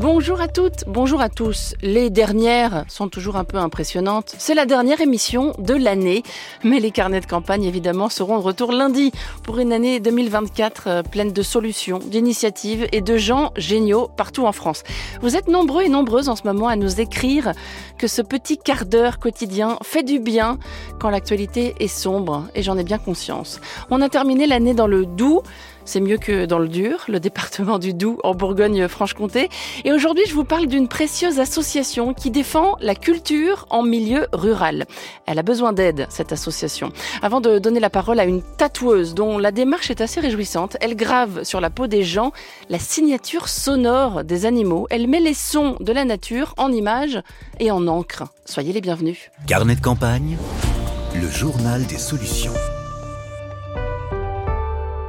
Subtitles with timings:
[0.00, 1.74] Bonjour à toutes, bonjour à tous.
[1.82, 4.32] Les dernières sont toujours un peu impressionnantes.
[4.38, 6.22] C'est la dernière émission de l'année,
[6.62, 9.10] mais les carnets de campagne évidemment seront de retour lundi
[9.42, 14.52] pour une année 2024 euh, pleine de solutions, d'initiatives et de gens géniaux partout en
[14.52, 14.84] France.
[15.20, 17.50] Vous êtes nombreux et nombreuses en ce moment à nous écrire
[17.98, 20.60] que ce petit quart d'heure quotidien fait du bien
[21.00, 23.60] quand l'actualité est sombre et j'en ai bien conscience.
[23.90, 25.42] On a terminé l'année dans le doux
[25.88, 29.48] c'est mieux que dans le dur, le département du Doubs en Bourgogne-Franche-Comté.
[29.84, 34.84] Et aujourd'hui, je vous parle d'une précieuse association qui défend la culture en milieu rural.
[35.24, 36.92] Elle a besoin d'aide, cette association.
[37.22, 40.94] Avant de donner la parole à une tatoueuse dont la démarche est assez réjouissante, elle
[40.94, 42.32] grave sur la peau des gens
[42.68, 44.86] la signature sonore des animaux.
[44.90, 47.22] Elle met les sons de la nature en images
[47.60, 48.24] et en encre.
[48.44, 49.30] Soyez les bienvenus.
[49.46, 50.36] Carnet de campagne,
[51.14, 52.52] le journal des solutions.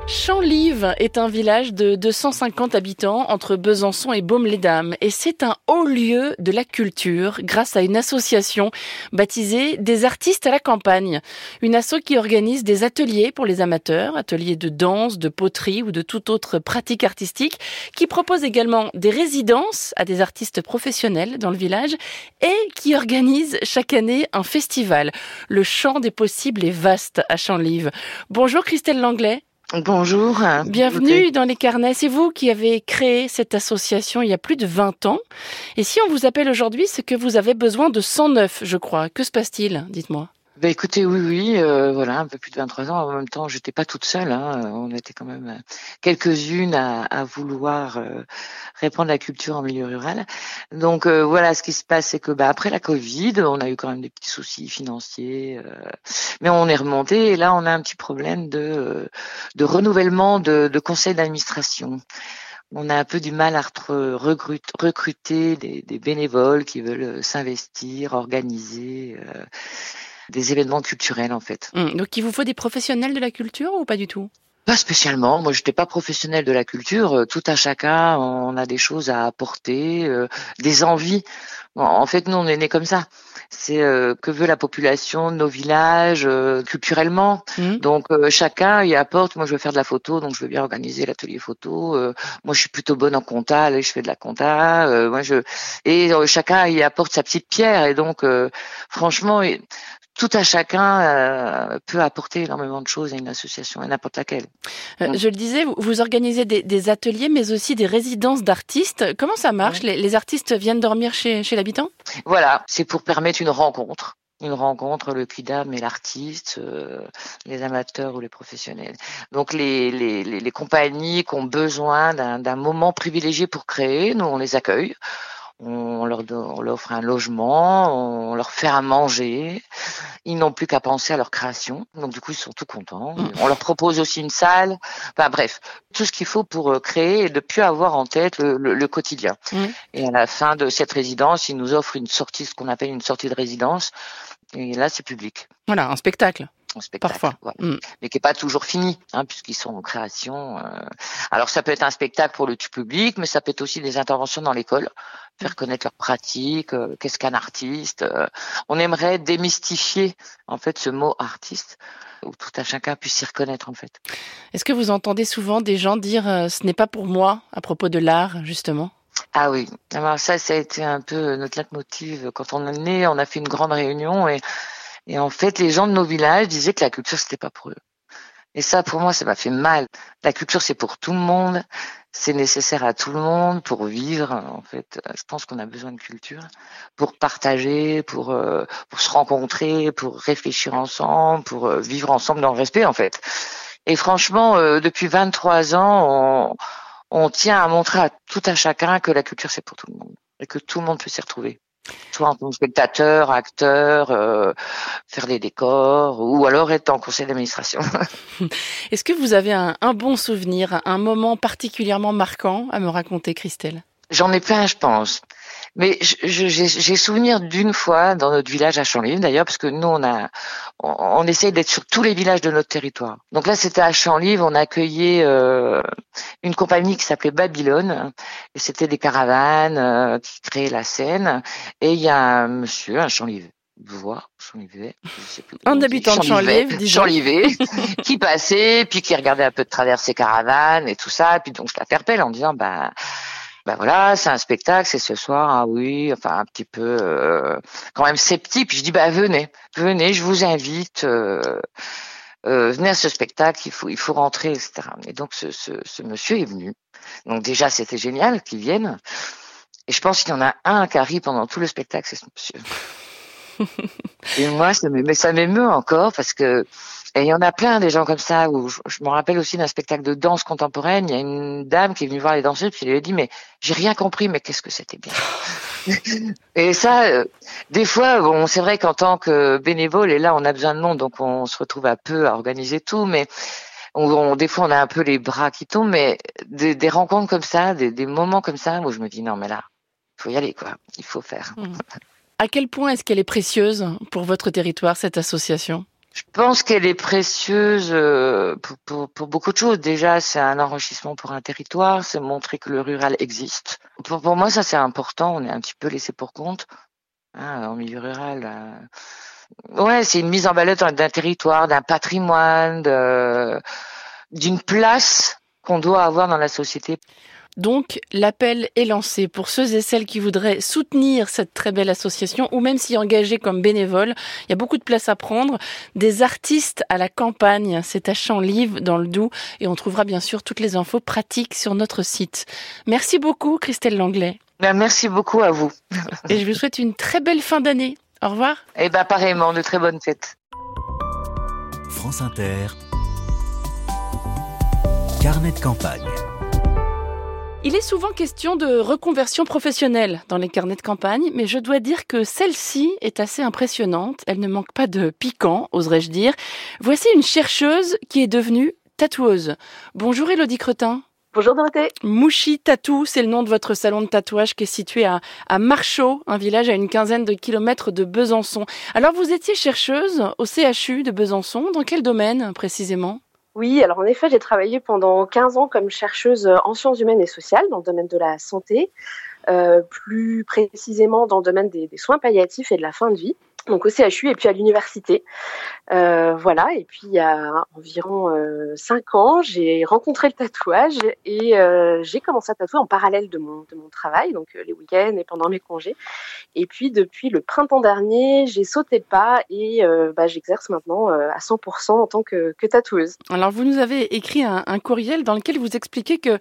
[0.09, 5.85] Champlive est un village de 250 habitants entre Besançon et Baume-les-Dames et c'est un haut
[5.85, 8.71] lieu de la culture grâce à une association
[9.11, 11.21] baptisée Des artistes à la campagne.
[11.61, 15.91] Une asso qui organise des ateliers pour les amateurs, ateliers de danse, de poterie ou
[15.91, 17.59] de toute autre pratique artistique,
[17.95, 21.95] qui propose également des résidences à des artistes professionnels dans le village
[22.41, 25.11] et qui organise chaque année un festival.
[25.49, 27.91] Le champ des possibles est vaste à Champlive.
[28.31, 29.43] Bonjour Christelle Langlais.
[29.73, 30.41] Bonjour.
[30.65, 31.93] Bienvenue dans les carnets.
[31.93, 35.19] C'est vous qui avez créé cette association il y a plus de 20 ans.
[35.77, 39.09] Et si on vous appelle aujourd'hui, c'est que vous avez besoin de 109, je crois.
[39.09, 39.85] Que se passe-t-il?
[39.89, 40.29] Dites-moi.
[40.61, 43.07] Bah écoutez, oui, oui, euh, voilà, un peu plus de 23 ans.
[43.07, 44.29] En même temps, j'étais pas toute seule.
[44.33, 44.69] Hein.
[44.73, 45.61] On était quand même
[46.01, 48.23] quelques-unes à, à vouloir euh,
[48.75, 50.25] répandre la culture en milieu rural.
[50.73, 53.69] Donc euh, voilà, ce qui se passe, c'est que bah, après la Covid, on a
[53.69, 55.61] eu quand même des petits soucis financiers,
[56.41, 57.27] mais on est remonté.
[57.27, 59.09] Et là, on a un petit problème de,
[59.55, 62.01] de renouvellement de, de conseil d'administration
[62.71, 69.17] on a un peu du mal à recruter des, des bénévoles qui veulent s'investir, organiser
[70.29, 71.71] des événements culturels en fait.
[71.73, 74.29] Hum, donc il vous faut des professionnels de la culture ou pas du tout?
[74.69, 75.41] Pas spécialement.
[75.41, 77.21] Moi, j'étais pas professionnel de la culture.
[77.21, 80.27] Euh, tout à chacun, on a des choses à apporter, euh,
[80.59, 81.23] des envies.
[81.75, 83.07] En fait, nous, on est nés comme ça.
[83.49, 86.29] C'est euh, que veut la population, nos villages,
[86.67, 87.43] culturellement.
[87.57, 87.77] Hum.
[87.77, 89.35] Donc, chacun y apporte.
[89.37, 91.95] Moi, je veux faire de la photo, donc je veux bien organiser l'atelier photo.
[92.43, 95.07] moi, je suis plutôt bonne en compta, allez, je fais de la compta.
[95.09, 95.41] moi, je
[95.85, 97.85] et chacun y apporte sa petite pierre.
[97.85, 98.23] Et donc,
[98.89, 99.41] franchement,
[100.19, 104.45] tout à chacun euh, peut apporter énormément de choses à une association, à n'importe laquelle.
[105.01, 109.15] Euh, je le disais, vous, organisez des, ateliers, mais aussi des résidences d'artistes.
[109.17, 111.87] Comment ça marche les, artistes viennent dormir chez, chez l'habitant?
[112.25, 117.01] Voilà, c'est pour permettre une rencontre une rencontre le quidam et l'artiste, euh,
[117.45, 118.95] les amateurs ou les professionnels.
[119.33, 124.37] Donc les, les, les compagnies qui ont besoin d'un moment privilégié pour créer, nous on
[124.37, 124.95] les accueille
[125.59, 129.61] on leur, on leur offre un logement, on leur fait à manger.
[130.23, 131.85] Ils n'ont plus qu'à penser à leur création.
[131.95, 133.15] Donc du coup, ils sont tout contents.
[133.15, 133.31] Mm.
[133.41, 134.77] On leur propose aussi une salle.
[135.17, 135.59] Enfin bref,
[135.93, 139.35] tout ce qu'il faut pour euh, créer et de plus avoir en tête le, quotidien.
[139.51, 139.65] Mm.
[139.93, 142.89] Et à la fin de cette résidence, ils nous offrent une sortie, ce qu'on appelle
[142.89, 143.91] une sortie de résidence.
[144.53, 145.47] Et là, c'est public.
[145.67, 146.47] Voilà, un spectacle.
[146.75, 147.53] Un spectacle, Parfois.
[147.59, 147.77] Mm.
[148.01, 150.57] mais qui est pas toujours fini, hein, puisqu'ils sont en création.
[150.59, 150.61] Euh.
[151.31, 153.97] Alors ça peut être un spectacle pour le public, mais ça peut être aussi des
[153.97, 154.87] interventions dans l'école
[155.39, 158.01] faire connaître leurs pratiques, euh, qu'est-ce qu'un artiste.
[158.03, 158.27] Euh.
[158.67, 160.15] on aimerait démystifier
[160.47, 161.77] en fait ce mot artiste
[162.23, 164.01] où tout un chacun puisse s'y reconnaître en fait.
[164.53, 167.61] Est-ce que vous entendez souvent des gens dire euh, ce n'est pas pour moi à
[167.61, 168.91] propos de l'art justement?
[169.33, 172.31] Ah oui, alors ça, ça a été un peu notre leitmotiv.
[172.31, 174.39] Quand on est né, on a fait une grande réunion et,
[175.07, 177.71] et en fait, les gens de nos villages disaient que la culture, c'était pas pour
[177.71, 177.75] eux.
[178.55, 179.87] Et ça, pour moi, ça m'a fait mal.
[180.23, 181.63] La culture, c'est pour tout le monde
[182.11, 184.31] c'est nécessaire à tout le monde pour vivre.
[184.33, 186.41] En fait, je pense qu'on a besoin de culture
[186.95, 192.51] pour partager, pour euh, pour se rencontrer, pour réfléchir ensemble, pour euh, vivre ensemble dans
[192.51, 193.21] le respect, en fait.
[193.85, 196.55] Et franchement, euh, depuis 23 ans,
[197.11, 199.87] on, on tient à montrer à tout à chacun que la culture c'est pour tout
[199.91, 201.59] le monde et que tout le monde peut s'y retrouver
[202.11, 204.53] soit en tant que spectateur, acteur, euh,
[205.07, 207.81] faire des décors, ou alors être en conseil d'administration.
[208.91, 213.33] Est-ce que vous avez un, un, bon souvenir, un moment particulièrement marquant à me raconter,
[213.33, 213.83] Christelle?
[214.09, 215.21] J'en ai plein, je pense.
[215.79, 220.03] Mais j'ai souvenir d'une fois dans notre village à Champlivre, d'ailleurs, parce que nous, on
[220.03, 220.29] a,
[220.83, 223.19] on, on essaye d'être sur tous les villages de notre territoire.
[223.31, 225.81] Donc là, c'était à Champlivre, on a accueilli euh,
[226.43, 228.11] une compagnie qui s'appelait Babylone,
[228.55, 231.41] et c'était des caravanes euh, qui créaient la scène.
[231.79, 233.47] Et il y a un monsieur, un Champlivre
[233.81, 235.57] voix, Chanlivet, je sais plus.
[235.65, 237.47] Un habitant de Chanlivet, Chanlivet,
[238.03, 241.39] qui passait, puis qui regardait un peu de travers ses caravanes et tout ça, et
[241.39, 242.91] puis donc je l'appelle en disant, bah,
[243.69, 247.55] bah voilà, c'est un spectacle, c'est ce soir, ah oui, enfin un petit peu euh,
[247.93, 248.69] quand même sceptique.
[248.69, 251.61] Puis je dis bah venez, venez, je vous invite, euh,
[252.47, 254.89] euh, venez à ce spectacle, il faut il faut rentrer, etc.
[255.05, 256.73] Et donc ce, ce, ce monsieur est venu.
[257.27, 258.97] Donc déjà c'était génial qu'il vienne.
[259.87, 262.15] Et je pense qu'il y en a un qui arrive pendant tout le spectacle, c'est
[262.15, 262.59] ce monsieur.
[264.39, 266.65] Et moi, ça m'émeut encore parce que
[267.15, 269.57] et il y en a plein des gens comme ça où je, me rappelle aussi
[269.57, 271.09] d'un spectacle de danse contemporaine.
[271.09, 273.01] Il y a une dame qui est venue voir les danseuses puis elle lui a
[273.01, 273.29] dit mais
[273.61, 275.13] j'ai rien compris mais qu'est-ce que c'était bien.
[276.55, 277.25] et ça, euh,
[277.71, 280.81] des fois, bon, c'est vrai qu'en tant que bénévole et là on a besoin de
[280.81, 283.27] monde donc on se retrouve un peu à organiser tout, mais
[283.95, 287.27] on, des fois on a un peu les bras qui tombent, mais des, des rencontres
[287.27, 289.63] comme ça, des, des, moments comme ça où je me dis non mais là,
[290.17, 291.53] faut y aller quoi, il faut faire.
[291.57, 291.73] Mmh.
[292.37, 295.85] À quel point est-ce qu'elle est précieuse pour votre territoire, cette association?
[296.13, 299.79] Je pense qu'elle est précieuse euh, pour, pour, pour, beaucoup de choses.
[299.79, 303.79] Déjà, c'est un enrichissement pour un territoire, c'est montrer que le rural existe.
[304.03, 305.35] Pour, pour moi, ça c'est important.
[305.35, 306.65] On est un petit peu laissé pour compte
[307.35, 308.43] hein, en milieu rural.
[308.43, 309.81] Euh.
[309.83, 312.83] Ouais, c'est une mise en valeur d'un territoire, d'un patrimoine,
[314.31, 316.99] d'une place qu'on doit avoir dans la société.
[317.57, 322.47] Donc l'appel est lancé pour ceux et celles qui voudraient soutenir cette très belle association
[322.51, 324.13] ou même s'y engager comme bénévole.
[324.47, 325.57] Il y a beaucoup de place à prendre.
[325.95, 330.19] Des artistes à la campagne, c'est à Champs-Live dans le Doubs et on trouvera bien
[330.19, 332.45] sûr toutes les infos pratiques sur notre site.
[332.87, 334.39] Merci beaucoup Christelle Langlais.
[334.59, 335.71] Ben, merci beaucoup à vous.
[336.29, 337.97] et je vous souhaite une très belle fin d'année.
[338.21, 338.57] Au revoir.
[338.75, 340.35] Et eh ben pareillement, de très bonnes fêtes.
[341.89, 342.67] France Inter.
[345.21, 346.07] Carnet de campagne.
[347.61, 351.81] Il est souvent question de reconversion professionnelle dans les carnets de campagne, mais je dois
[351.81, 354.21] dire que celle-ci est assez impressionnante.
[354.27, 356.33] Elle ne manque pas de piquant, oserais-je dire.
[356.79, 359.57] Voici une chercheuse qui est devenue tatoueuse.
[359.93, 361.01] Bonjour Elodie Cretin.
[361.33, 361.89] Bonjour Dorothée.
[362.01, 365.19] Mouchi Tatou, c'est le nom de votre salon de tatouage qui est situé à,
[365.49, 368.65] à Marchaux, un village à une quinzaine de kilomètres de Besançon.
[368.93, 371.71] Alors vous étiez chercheuse au CHU de Besançon.
[371.73, 373.19] Dans quel domaine précisément?
[373.55, 377.27] Oui, alors en effet, j'ai travaillé pendant 15 ans comme chercheuse en sciences humaines et
[377.27, 378.91] sociales dans le domaine de la santé,
[379.49, 383.35] euh, plus précisément dans le domaine des, soins palliatifs et de la fin de vie
[383.69, 385.23] donc au CHU et puis à l'université.
[385.91, 390.99] Euh, voilà, et puis il y a environ euh, cinq ans, j'ai rencontré le tatouage
[391.25, 394.63] et euh, j'ai commencé à tatouer en parallèle de mon, de mon travail, donc euh,
[394.67, 395.95] les week-ends et pendant mes congés.
[396.53, 399.81] Et puis depuis le printemps dernier, j'ai sauté le pas et
[400.15, 403.15] bah, j'exerce maintenant à 100% en tant que, que, tatoueuse.
[403.29, 406.37] Alors vous nous avez écrit un, un courriel dans lequel vous expliquez que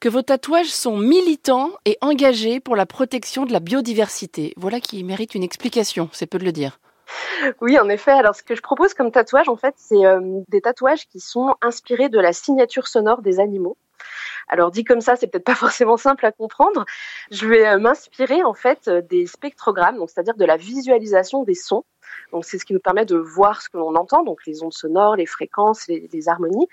[0.00, 4.54] que vos tatouages sont militants et engagés pour la protection de la biodiversité.
[4.56, 6.59] Voilà qui mérite une explication, c'est peu de le dire.
[7.60, 8.12] Oui, en effet.
[8.12, 11.54] Alors, ce que je propose comme tatouage, en fait, c'est euh, des tatouages qui sont
[11.62, 13.76] inspirés de la signature sonore des animaux.
[14.48, 16.84] Alors dit comme ça, c'est peut-être pas forcément simple à comprendre.
[17.30, 21.84] Je vais euh, m'inspirer en fait des spectrogrammes, c'est-à-dire de la visualisation des sons.
[22.32, 24.72] Donc c'est ce qui nous permet de voir ce que l'on entend, donc les ondes
[24.72, 26.68] sonores, les fréquences, les, les harmonies.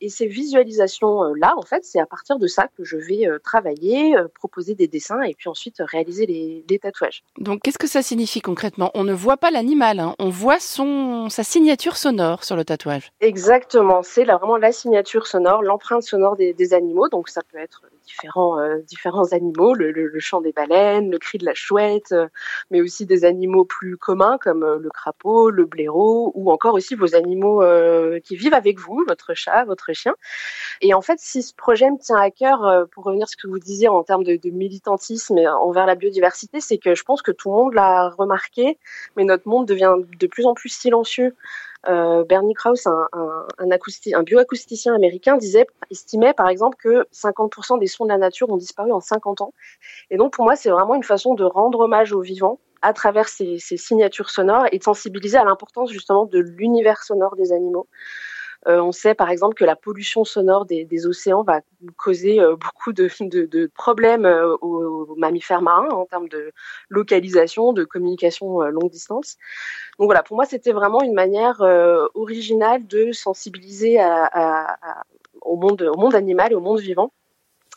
[0.00, 4.16] Et ces visualisations-là, en fait, c'est à partir de ça que je vais euh, travailler,
[4.16, 7.22] euh, proposer des dessins et puis ensuite réaliser les, les tatouages.
[7.38, 8.90] Donc, qu'est-ce que ça signifie concrètement?
[8.94, 10.16] On ne voit pas l'animal, hein.
[10.18, 13.12] on voit son, sa signature sonore sur le tatouage.
[13.20, 17.08] Exactement, c'est vraiment la signature sonore, l'empreinte sonore des, des, animaux.
[17.08, 21.18] Donc, ça peut être différents, euh, différents animaux, le, le, le, chant des baleines, le
[21.18, 22.26] cri de la chouette, euh,
[22.72, 26.94] mais aussi des animaux plus communs comme euh, le crapaud, le blaireau, ou encore aussi
[26.94, 27.62] vos animaux
[28.24, 30.14] qui vivent avec vous, votre chat, votre chien.
[30.80, 33.36] Et en fait, si ce projet me tient à cœur, euh, pour revenir à ce
[33.36, 37.30] que vous disiez en termes de, militantisme envers la biodiversité, c'est que je pense que
[37.30, 38.78] tout le monde l'a remarqué,
[39.16, 41.34] mais notre monde devient de plus en plus silencieux.
[41.88, 43.08] Euh, Bernie Krause, un,
[43.58, 48.56] un bioacousticien américain, disait, estimait par exemple que 50% des sons de la nature ont
[48.56, 49.54] disparu en 50 ans.
[50.10, 53.28] Et donc pour moi, c'est vraiment une façon de rendre hommage aux vivants à travers
[53.28, 57.88] ces, signatures sonores et de sensibiliser à l'importance justement de l'univers sonore des animaux.
[58.68, 61.62] Euh, on sait par exemple que la pollution sonore des, océans va
[61.96, 66.52] causer euh, beaucoup de, problèmes euh, aux, mammifères marins en termes de
[66.88, 69.36] localisation, de communication longue distance.
[69.98, 71.60] Donc voilà, pour moi, c'était vraiment une manière
[72.14, 73.98] originale de sensibiliser
[75.40, 77.12] au monde animal et au monde vivant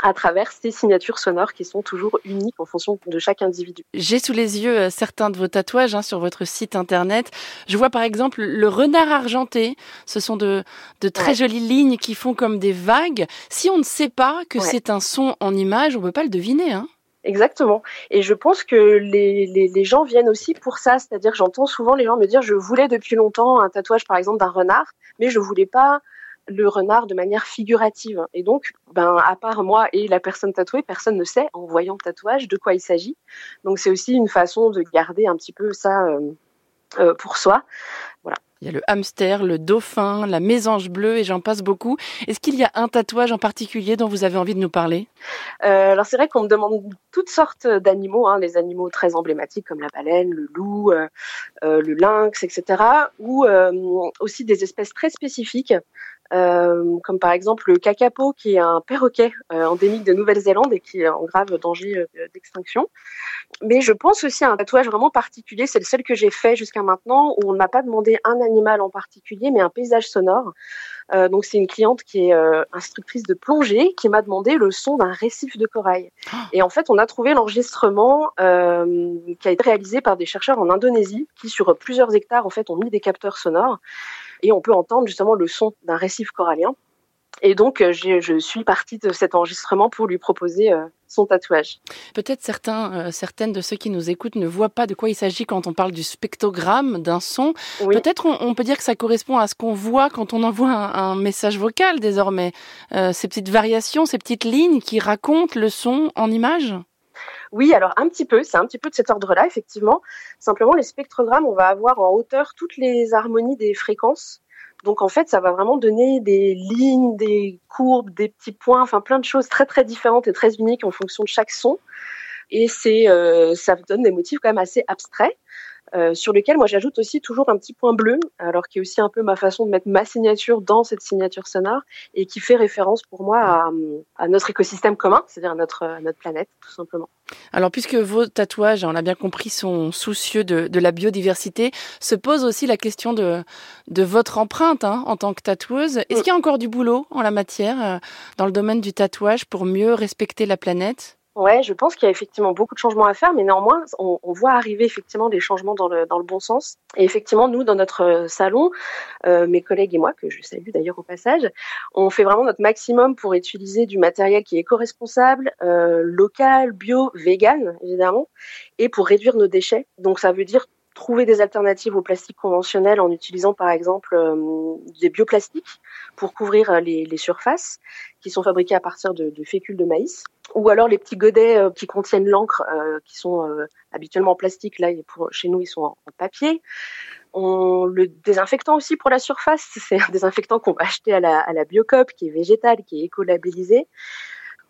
[0.04, 3.84] à travers ces signatures sonores qui sont toujours uniques en fonction de chaque individu.
[3.94, 7.32] J'ai sous les yeux euh, certains de vos tatouages hein, sur votre site internet.
[7.68, 9.76] Je vois par exemple le renard argenté.
[10.06, 10.64] Ce sont de,
[11.02, 11.36] de très ouais.
[11.36, 13.26] jolies lignes qui font comme des vagues.
[13.50, 14.66] Si on ne sait pas que ouais.
[14.66, 16.74] c'est un son en image, on ne peut pas le deviner.
[16.74, 16.88] Hein
[17.24, 17.82] Exactement.
[18.12, 21.00] Et je pense que les, les, les gens viennent aussi pour ça.
[21.00, 24.18] C'est-à-dire que j'entends souvent les gens me dire je voulais depuis longtemps un tatouage par
[24.18, 24.86] exemple d'un renard,
[25.20, 26.02] mais je voulais pas
[26.48, 28.26] le renard de manière figurative.
[28.34, 31.94] Et donc, ben, à part moi et la personne tatouée, personne ne sait, en voyant
[31.94, 33.18] le tatouage, de quoi il s'agit.
[33.64, 36.32] Donc, c'est aussi une façon de garder un petit peu ça euh,
[37.00, 37.64] euh, pour soi.
[38.24, 38.38] Voilà.
[38.62, 41.98] Il y a le hamster, le dauphin, la mésange bleue et j'en passe beaucoup.
[42.26, 45.08] Est-ce qu'il y a un tatouage en particulier dont vous avez envie de nous parler?
[45.64, 49.68] Euh, Alors c'est vrai qu'on me demande toutes sortes d'animaux, hein, les animaux très emblématiques
[49.68, 51.08] comme la baleine, le loup, euh,
[51.62, 52.82] le lynx, etc.
[53.20, 53.72] Ou euh,
[54.22, 55.74] aussi des espèces très spécifiques
[56.34, 60.80] euh, comme par exemple le kakapo, qui est un perroquet euh, endémique de Nouvelle-Zélande et
[60.80, 62.90] qui est en grave danger euh, d'extinction.
[63.62, 66.56] Mais je pense aussi à un tatouage vraiment particulier, c'est le seul que j'ai fait
[66.56, 70.08] jusqu'à maintenant, où on ne m'a pas demandé un animal en particulier, mais un paysage
[70.08, 70.54] sonore.
[71.14, 72.34] Donc c'est une cliente qui est
[72.74, 76.10] instructrice de plongée qui m'a demandé le son d'un récif de corail.
[76.52, 80.72] Et en fait, on a trouvé l'enregistrement qui a été réalisé par des chercheurs en
[80.72, 83.80] Indonésie qui sur plusieurs hectares en fait ont mis des capteurs sonores
[84.46, 86.76] et on peut entendre justement le son d'un récif corallien.
[87.42, 91.80] Et donc, euh, je suis partie de cet enregistrement pour lui proposer euh, son tatouage.
[92.14, 95.16] Peut-être certains, euh, certaines de ceux qui nous écoutent ne voient pas de quoi il
[95.16, 97.54] s'agit quand on parle du spectrogramme d'un son.
[97.82, 97.96] Oui.
[97.96, 100.70] Peut-être on, on, peut dire que ça correspond à ce qu'on voit quand on envoie
[100.70, 102.54] un, un message vocal désormais.
[102.94, 106.76] Euh, ces petites variations, ces petites lignes qui racontent le son en images.
[107.56, 110.02] Oui, alors un petit peu, c'est un petit peu de cet ordre-là, effectivement.
[110.40, 114.42] Simplement, les spectrogrammes, on va avoir en hauteur toutes les harmonies des fréquences.
[114.84, 119.00] Donc en fait, ça va vraiment donner des lignes, des courbes, des petits points, enfin
[119.00, 121.80] plein de choses très très différentes et très uniques en fonction de chaque son.
[122.52, 125.38] Et c'est, euh, ça donne des motifs quand même assez abstraits.
[125.94, 129.02] Euh, sur lequel moi j'ajoute aussi toujours un petit point bleu, alors qui est aussi
[129.02, 131.82] un peu ma façon de mettre ma signature dans cette signature sonore
[132.16, 133.72] et qui fait référence pour moi à,
[134.18, 137.08] à notre écosystème commun, c'est-à-dire à notre, à notre planète, tout simplement.
[137.54, 142.16] Alors puisque vos tatouages, on l'a bien compris, sont soucieux de, de, la biodiversité, se
[142.16, 143.44] pose aussi la question de,
[143.88, 145.98] de votre empreinte hein, en tant que tatoueuse.
[146.10, 147.98] Est-ce qu'il y a encore du boulot en la matière euh,
[148.38, 151.18] dans le domaine du tatouage pour mieux respecter la planète?
[151.36, 154.20] Ouais, je pense qu'il y a effectivement beaucoup de changements à faire, mais néanmoins, on,
[154.24, 156.78] voit arriver effectivement des changements dans le, bon sens.
[156.96, 158.72] Et effectivement, nous, dans notre salon,
[159.26, 161.52] euh, mes collègues et moi, que je salue d'ailleurs au passage,
[161.94, 167.12] on fait vraiment notre maximum pour utiliser du matériel qui est éco-responsable, euh, local, bio,
[167.16, 168.30] vegan, évidemment,
[168.78, 169.88] et pour réduire nos déchets.
[169.98, 174.76] Donc ça veut dire trouver des alternatives au plastique conventionnel en utilisant par exemple euh,
[175.00, 175.80] des bioplastiques
[176.16, 177.80] pour couvrir les, les, surfaces
[178.22, 180.24] qui sont fabriqués à partir de, de, fécule de maïs.
[180.56, 184.36] Ou alors les petits godets euh, qui contiennent l'encre euh, qui sont euh, habituellement en
[184.36, 184.80] plastique.
[184.80, 184.90] Là
[185.32, 186.62] chez nous ils sont en, papier.
[187.36, 191.66] Le désinfectant aussi pour la surface c'est un désinfectant qu'on va acheter à la, à
[191.66, 193.88] Biocop qui est végétal qui est éco-labellisé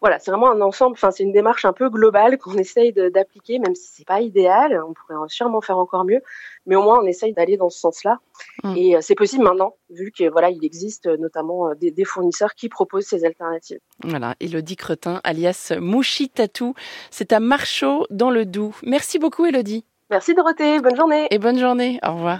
[0.05, 0.93] voilà, c'est vraiment un ensemble.
[0.93, 4.79] Enfin, c'est une démarche un peu globale qu'on essaye d'appliquer, même si c'est pas idéal.
[4.87, 6.21] On pourrait sûrement faire encore mieux,
[6.67, 8.19] mais au moins on essaye d'aller dans ce sens-là.
[8.63, 8.73] Mmh.
[8.77, 12.69] Et euh, c'est possible maintenant, vu que voilà, il existe notamment des, des, fournisseurs qui
[12.69, 13.79] proposent ces alternatives.
[14.03, 16.75] Voilà, Elodie Cretin, alias Mouchi Tatou,
[17.09, 18.75] c'est à Marchaud dans le Doubs.
[18.83, 19.85] Merci beaucoup, Elodie.
[20.11, 20.79] Merci Dorothée.
[20.81, 21.27] Bonne journée.
[21.31, 21.99] Et bonne journée.
[22.05, 22.33] Au revoir.